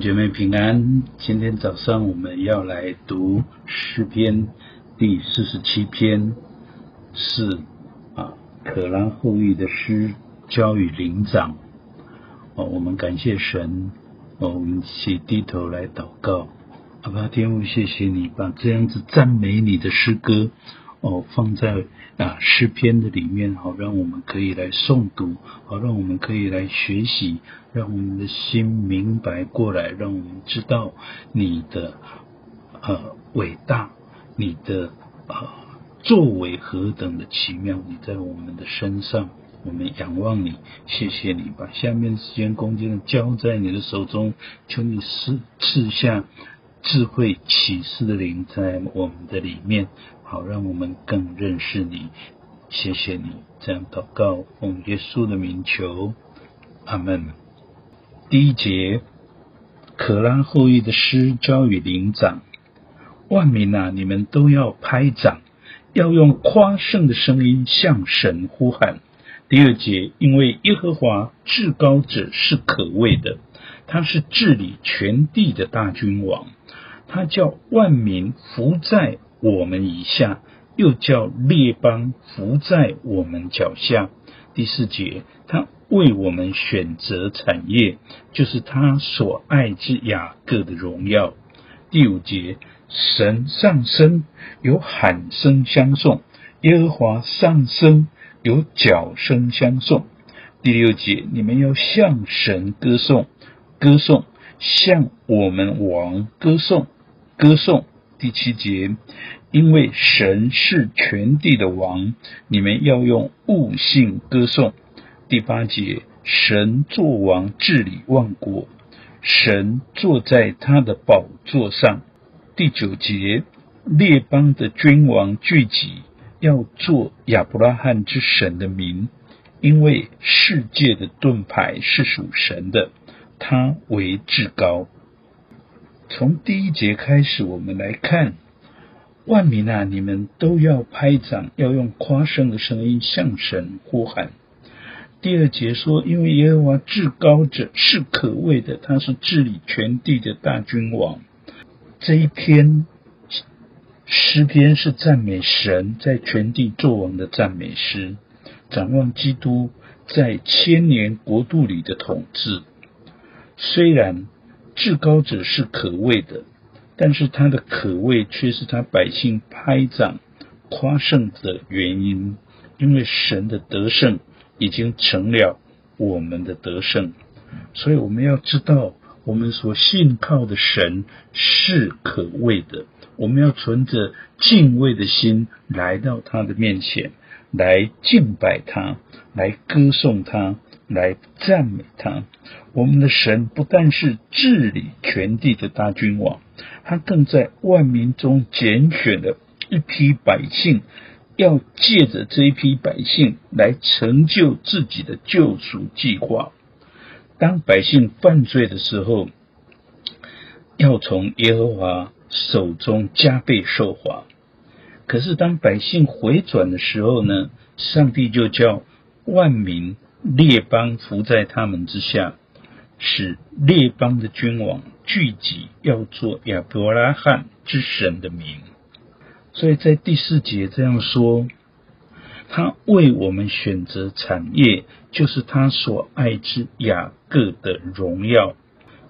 [0.00, 4.48] 姐妹平安，今天早上我们要来读诗篇
[4.96, 6.34] 第四十七篇，
[7.12, 7.58] 是
[8.14, 8.32] 啊
[8.64, 10.14] 可拉后裔的诗，
[10.48, 11.56] 交与灵长。
[12.54, 13.90] 哦，我们感谢神，
[14.38, 16.48] 哦，我们一起低头来祷告。
[17.02, 20.50] 阿爸天父，谢谢你把这样子赞美你的诗歌。
[21.00, 21.86] 哦，放在
[22.18, 27.38] 啊诗篇的里面，好让我们可以来诵读，好让我们可以来学习，
[27.72, 30.92] 让我们的心明白过来，让我们知道
[31.32, 31.94] 你的
[32.82, 33.90] 呃伟大，
[34.36, 34.92] 你的
[35.26, 35.48] 呃
[36.02, 39.30] 作为何等的奇妙，你在我们的身上，
[39.64, 40.56] 我们仰望你，
[40.86, 44.34] 谢谢你把下面时间恭敬的交在你的手中，
[44.68, 46.24] 求你赐赐下
[46.82, 49.88] 智慧启示的灵在我们的里面。
[50.30, 52.08] 好，让我们更认识你。
[52.68, 56.14] 谢谢你这样祷告，奉耶稣的名求，
[56.86, 57.30] 阿门。
[58.28, 59.00] 第一节，
[59.96, 62.42] 可拉后裔的诗交与灵长，
[63.28, 65.40] 万民啊，你们都要拍掌，
[65.94, 69.00] 要用夸胜的声音向神呼喊。
[69.48, 73.38] 第二节，因为耶和华至高者是可畏的，
[73.88, 76.46] 他是治理全地的大君王，
[77.08, 79.18] 他叫万民服在。
[79.40, 80.40] 我们以下，
[80.76, 84.10] 又叫列邦伏在我们脚下。
[84.54, 87.98] 第四节，他为我们选择产业，
[88.32, 91.34] 就是他所爱之雅各的荣耀。
[91.90, 92.58] 第五节，
[92.88, 94.24] 神上升，
[94.62, 96.20] 有喊声相送；
[96.62, 98.08] 耶和华上升，
[98.42, 100.06] 有角声相送。
[100.62, 103.26] 第六节，你们要向神歌颂，
[103.78, 104.24] 歌颂，
[104.58, 106.86] 向我们王歌颂，
[107.36, 107.86] 歌颂。
[108.20, 108.94] 第七节，
[109.50, 112.14] 因为神是全地的王，
[112.48, 114.74] 你们要用悟性歌颂。
[115.30, 118.68] 第八节，神作王治理万国，
[119.22, 122.02] 神坐在他的宝座上。
[122.56, 123.42] 第九节，
[123.86, 126.02] 列邦的君王聚集，
[126.40, 129.08] 要做亚伯拉罕之神的民，
[129.62, 132.90] 因为世界的盾牌是属神的，
[133.38, 134.88] 他为至高。
[136.12, 138.34] 从第一节开始，我们来看
[139.26, 144.32] 万民啊，你们都要拍掌，要用夸胜的声音向神呼喊。
[145.22, 151.20] 第二节说，因为耶和华至高者是可畏的，他是治理全地的大君王。
[152.00, 152.86] 这一篇
[154.04, 158.16] 诗篇是赞美神在全地作王的赞美诗，
[158.68, 159.70] 展望基督
[160.08, 162.62] 在千年国度里的统治。
[163.56, 164.26] 虽然。
[164.80, 166.44] 至高者是可畏的，
[166.96, 170.20] 但是他的可畏却是他百姓拍掌
[170.70, 172.38] 夸胜的原因，
[172.78, 174.20] 因为神的得胜
[174.56, 175.60] 已经成了
[175.98, 177.12] 我们的得胜，
[177.74, 181.04] 所以我们要知道，我们所信靠的神
[181.34, 182.86] 是可畏的，
[183.16, 187.10] 我们要存着敬畏的心来到他的面前，
[187.52, 188.96] 来敬拜他，
[189.34, 190.56] 来歌颂他。
[190.92, 192.24] 来赞美他，
[192.72, 196.40] 我们的神不但是治理全地的大君王，
[196.84, 199.36] 他更在万民中拣选了
[199.68, 200.82] 一批百姓，
[201.36, 206.52] 要借着这一批百姓来成就自己的救赎计划。
[207.38, 209.28] 当百姓犯罪的时候，
[210.76, 214.26] 要从耶和华手中加倍受罚；
[215.06, 218.82] 可是当百姓回转的时候呢，上帝就叫
[219.24, 219.96] 万民。
[220.22, 222.34] 列邦伏在他们之下，
[223.00, 228.58] 使列邦的君王聚集，要做亚伯拉罕之神的名。
[229.54, 231.48] 所以在第四节这样说：
[232.50, 238.54] 他为我们选择产业，就是他所爱之雅各的荣耀，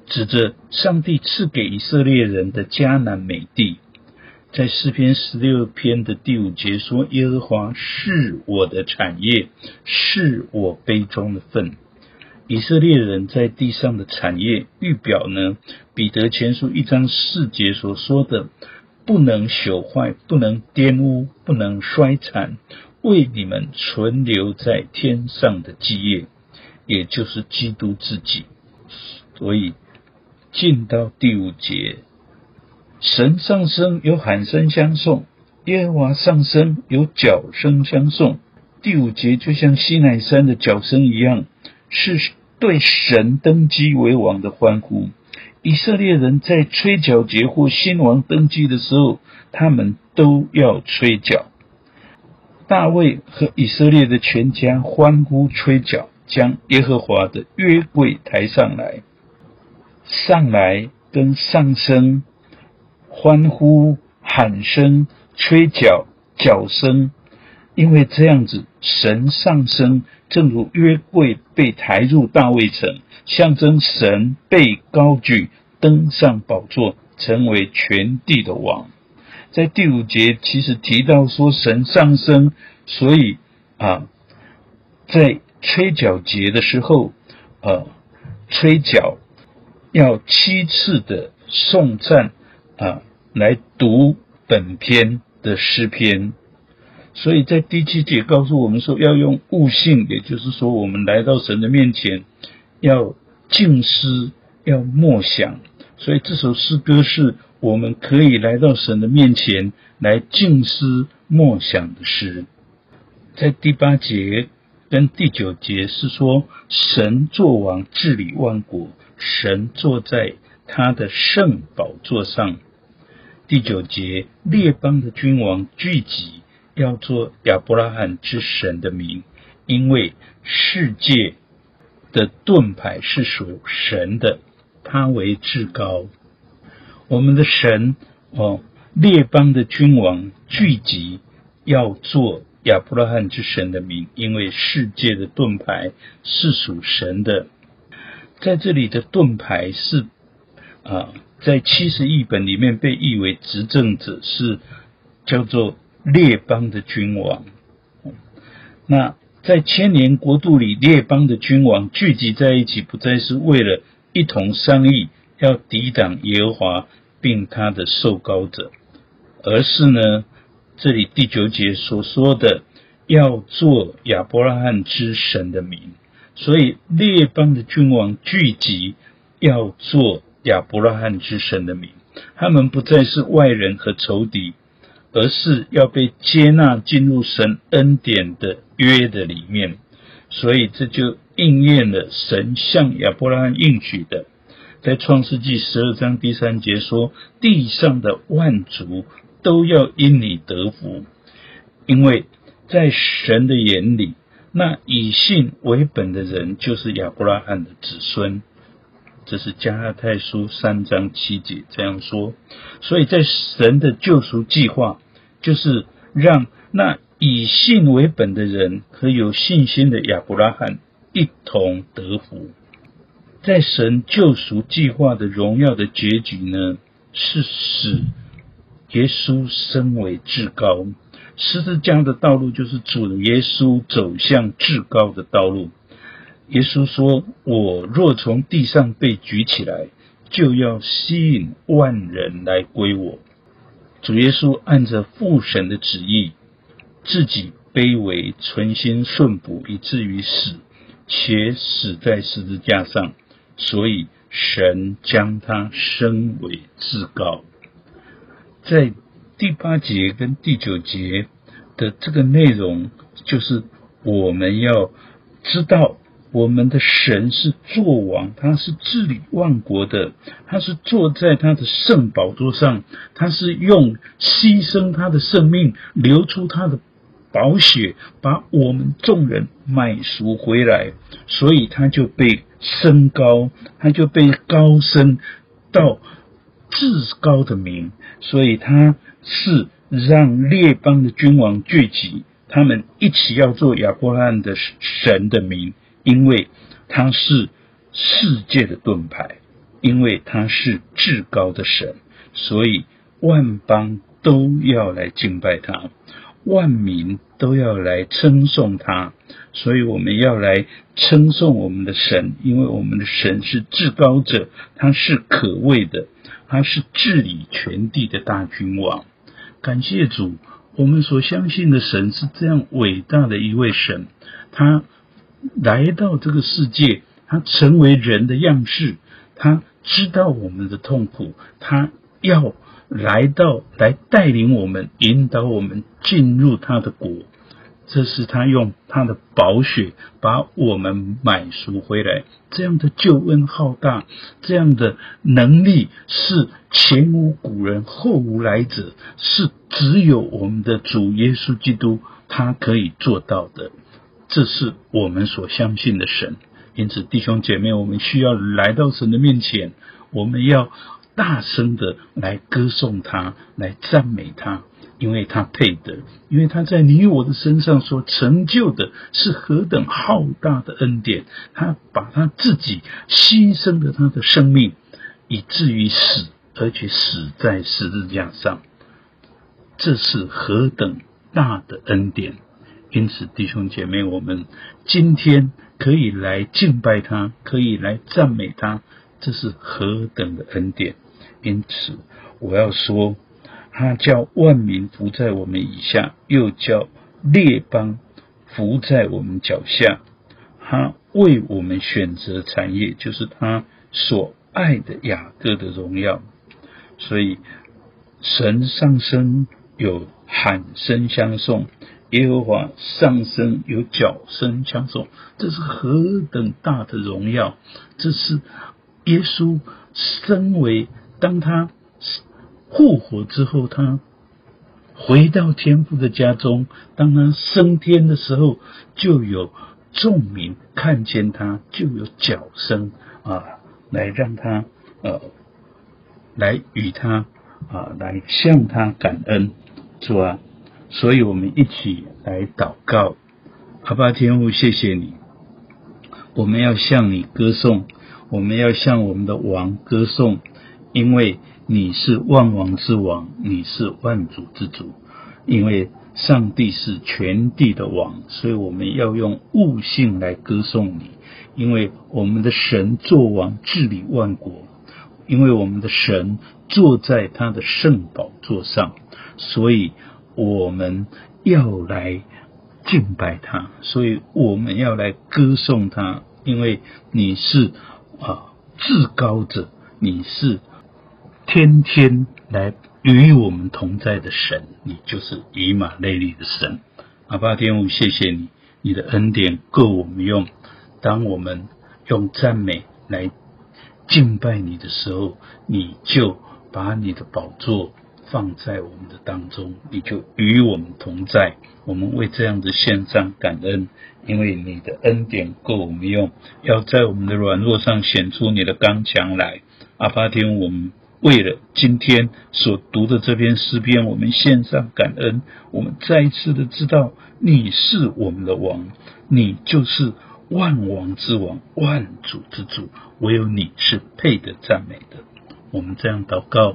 [0.07, 3.79] 指着上帝赐给以色列人的迦南美地。
[4.53, 9.49] 在诗篇十六篇的第五节说：“耶和华是我的产业，
[9.85, 11.73] 是我杯中的分。”
[12.51, 15.57] 以色列人在地上的产业，预表呢，
[15.95, 18.49] 彼得前书一章四节所说的
[19.07, 22.57] ：“不能朽坏，不能玷污，不能衰残，
[23.03, 26.27] 为你们存留在天上的基业，
[26.87, 28.47] 也就是基督自己。”
[29.39, 29.75] 所以
[30.51, 31.99] 进到第五节。
[33.01, 35.23] 神上升，有喊声相送；
[35.67, 38.41] 耶和华上升，有角声相送。
[38.83, 41.45] 第五节就像西乃山的角声一样，
[41.91, 42.19] 是
[42.61, 45.09] 对神登基为王的欢呼。
[45.63, 49.19] 以色列人在吹角节或新王登基的时候，
[49.51, 51.47] 他们都要吹角。
[52.69, 59.03] 大卫和以色列的全家欢呼吹角，将耶和华的约柜抬上来。
[60.05, 62.23] 上来跟上升，
[63.09, 67.11] 欢呼、喊声、吹角、角声，
[67.81, 75.49] 因为这样子，神上升，正如约柜被抬入大卫城，象征神被高举，
[75.81, 78.91] 登上宝座，成为全地的王。
[79.53, 82.53] 在第五节，其实提到说神上升，
[82.85, 83.39] 所以
[83.79, 84.07] 啊，
[85.09, 87.15] 在吹角节的时候，
[87.63, 87.87] 呃，
[88.51, 89.17] 吹角
[89.91, 92.33] 要七次的颂赞
[92.77, 93.01] 啊，
[93.33, 94.17] 来读
[94.47, 96.35] 本篇的诗篇。
[97.23, 102.25] 所以在第七节告诉我们说，要用悟性，也就是说，我们来到神的面前，
[102.81, 103.15] 要
[103.51, 104.33] 静思，
[104.65, 105.61] 要默想。
[105.99, 112.47] 所以这首诗歌是我们可以来到神的面前来静思默想的诗。
[113.37, 114.49] 在第八节
[114.89, 118.89] 跟第九节是说，神作王治理万国，
[119.19, 120.37] 神坐在
[120.67, 122.57] 他的圣宝座上。
[123.47, 126.41] 第九节，列邦的君王聚集。
[126.81, 129.23] 要做亚伯拉罕之神的名，
[129.67, 131.35] 因为世界
[132.11, 134.39] 的盾牌是属神的，
[134.83, 136.07] 他为至高。
[137.09, 137.97] 我们的神
[138.31, 138.61] 哦，
[138.95, 141.21] 列邦的君王聚集，
[141.67, 145.93] 要做亚伯拉罕之神的名，因为世界的盾牌
[146.23, 147.47] 是属神的。
[148.41, 150.07] 在这里的盾牌是
[150.83, 154.61] 啊，在七十译本里面被译为执政者，是
[155.27, 155.77] 叫做。
[156.05, 157.45] 列邦的君王，
[158.87, 163.83] 那在千年国度里，列邦的君王聚集在一起，不再是为了
[164.13, 165.09] 一同商议
[165.39, 166.89] 要抵挡耶和华
[167.21, 168.71] 并他的受膏者，
[169.43, 170.25] 而是呢，
[170.77, 172.63] 这里第九节所说的
[173.07, 175.93] 要做亚伯拉罕之神的名，
[176.35, 178.95] 所以列邦的君王聚集
[179.39, 181.91] 要做亚伯拉罕之神的名，
[182.37, 184.55] 他们不再是外人和仇敌。
[185.13, 189.79] 而是要被接纳进入神恩典的约的里面，
[190.29, 194.27] 所以这就应验了神向亚伯拉罕应许的，
[194.83, 199.05] 在创世纪十二章第三节说：“地上的万族
[199.43, 201.05] 都要因你得福，
[201.87, 202.27] 因为
[202.69, 204.15] 在神的眼里，
[204.53, 208.43] 那以信为本的人就是亚伯拉罕的子孙。”
[209.31, 212.35] 这是加拉太书三章七节这样说，
[212.81, 214.99] 所以在神的救赎计划，
[215.41, 220.81] 就是让那以信为本的人和有信心的亚伯拉罕
[221.13, 222.51] 一同得福。
[223.45, 226.79] 在神救赎计划的荣耀的结局呢，
[227.13, 228.01] 是使
[228.91, 230.87] 耶稣升为至高。
[231.37, 235.71] 十字架的道路就是主耶稣走向至高的道路。
[236.51, 239.87] 耶稣说：“我若从地上被举起来，
[240.31, 243.21] 就要吸引万人来归我。”
[244.03, 246.33] 主耶稣按着父神的旨意，
[247.05, 250.57] 自己卑微，存心顺服，以至于死，
[251.07, 253.13] 且死在十字架上。
[253.57, 257.45] 所以神将他升为至高。
[258.65, 258.93] 在
[259.39, 261.27] 第八节跟第九节
[261.77, 262.91] 的这个内容，
[263.25, 263.63] 就是
[264.03, 264.91] 我们要
[265.45, 265.97] 知道。
[266.33, 270.13] 我们的神是作王，他是治理万国的，
[270.47, 272.85] 他是坐在他的圣宝座上，
[273.15, 276.79] 他是用牺牲他的生命，流出他的
[277.33, 280.93] 宝血，把我们众人买赎回来，
[281.27, 285.19] 所以他就被升高，他就被高升
[285.73, 285.99] 到
[286.71, 286.87] 至
[287.21, 295.75] 高的名，所以他是让列邦的君王聚集，他们一起要做亚伯拉罕的神的名。
[296.03, 296.49] 因为
[296.89, 297.49] 他是
[297.93, 299.37] 世界的盾牌，
[299.81, 301.97] 因为他是至高的神，
[302.33, 302.85] 所以
[303.21, 305.91] 万邦都要来敬拜他，
[306.45, 309.13] 万民都要来称颂他。
[309.53, 316.07] 所以我们要来称颂我们的神，因为我们的神是至高者，他是可畏的，
[316.49, 319.05] 他是治理全地的大君王。
[319.61, 320.37] 感谢主，
[320.77, 324.07] 我们所相信的神是这样伟大的一位神，
[324.53, 324.83] 他。
[325.63, 328.97] 来到这个世界，他成为人的样式，
[329.37, 332.55] 他知道我们的痛苦，他要
[332.89, 337.11] 来到来带领我们，引导我们进入他的国。
[337.93, 344.05] 这是他用他的宝血把我们买赎回来，这样的救恩浩大，
[344.43, 353.73] 这样的能力是前无古人后无来者，是只有我们的主耶稣基督他可以做到的。
[354.31, 356.37] 这是我们所相信的神，
[356.75, 359.73] 因此弟兄姐妹，我们需要来到神的面前，
[360.11, 360.71] 我们要
[361.15, 364.63] 大声的来歌颂他，来赞美他。
[364.99, 374.75] 因为他配得，因为他在你我的身上所成就的是何等浩大的恩典，他把他自己牺牲了他的生命，
[375.27, 378.61] 以至于死，而且死在十字架上，
[379.79, 380.99] 这是何等
[381.33, 382.35] 大的恩典！
[382.91, 384.47] 因此，弟兄姐妹，我们
[384.85, 388.83] 今天可以来敬拜他，可以来赞美他，
[389.21, 390.95] 这是何等的恩典！
[391.43, 391.99] 因此，
[392.39, 393.17] 我要说。
[393.73, 396.89] 他叫万民伏在我们以下，又叫
[397.23, 398.01] 列邦
[398.47, 400.01] 伏在我们脚下。
[400.61, 406.21] 他为我们选择产业，就是他所爱的雅各的荣耀。
[406.99, 407.39] 所以，
[408.21, 411.67] 神上升有喊声相送，
[412.11, 415.09] 耶和华上身有角声相送。
[415.39, 417.57] 这是何等大的荣耀！
[417.97, 418.41] 这是
[419.05, 419.61] 耶稣
[419.93, 420.89] 身为
[421.19, 421.71] 当他。
[422.73, 423.99] 复活之后，他
[424.95, 426.69] 回到天父的家中。
[426.95, 428.61] 当他升天的时候，
[428.95, 429.51] 就有
[429.93, 432.93] 众民看见他，就有角声
[433.25, 433.43] 啊，
[433.91, 434.65] 来让他
[435.03, 435.21] 呃，
[436.37, 437.27] 来与他
[437.69, 439.51] 啊，来向他感恩，
[440.01, 440.39] 是吧？
[440.91, 443.17] 所以我们一起来祷告，
[443.85, 445.15] 阿爸天父，谢谢你，
[446.35, 447.87] 我们要向你歌颂，
[448.29, 450.39] 我们要向我们的王歌颂，
[450.93, 451.39] 因为。
[451.73, 454.93] 你是万王之王，你是万主之主，
[455.47, 461.13] 因为上帝是全地的王，所以我们要用悟性来歌颂你。
[461.55, 464.67] 因为我们的神作王治理万国，
[465.29, 468.97] 因为我们的神坐在他的圣宝座上，
[469.37, 469.93] 所以
[470.35, 471.07] 我们
[471.43, 472.23] 要来
[472.87, 476.81] 敬拜他，所以我们要来歌颂他，因为
[477.13, 477.73] 你是
[478.21, 479.69] 啊至高者，
[479.99, 480.61] 你是。
[481.47, 486.79] 天天来与我们同在的神，你就是以马内利的神。
[487.27, 488.49] 阿爸天父，谢谢你，
[488.83, 490.47] 你的恩典够我们用。
[491.01, 491.67] 当我们
[492.07, 493.33] 用赞美来
[494.07, 496.37] 敬拜你的时候，你就
[496.73, 497.93] 把你的宝座
[498.31, 501.57] 放在我们的当中，你就与我们同在。
[501.85, 503.89] 我们为这样的献上感恩，
[504.27, 506.31] 因为你的恩典够我们用。
[506.63, 509.61] 要在我们的软弱上显出你的刚强来。
[509.99, 510.93] 阿爸天，我们。
[511.23, 515.43] 为了今天所读的这篇诗篇，我们献上感恩。
[515.71, 518.89] 我们再一次的知道，你是我们的王，
[519.29, 520.15] 你就是
[520.49, 525.19] 万王之王、万主之主，唯有你是配得赞美的。
[525.73, 526.75] 我们这样祷告，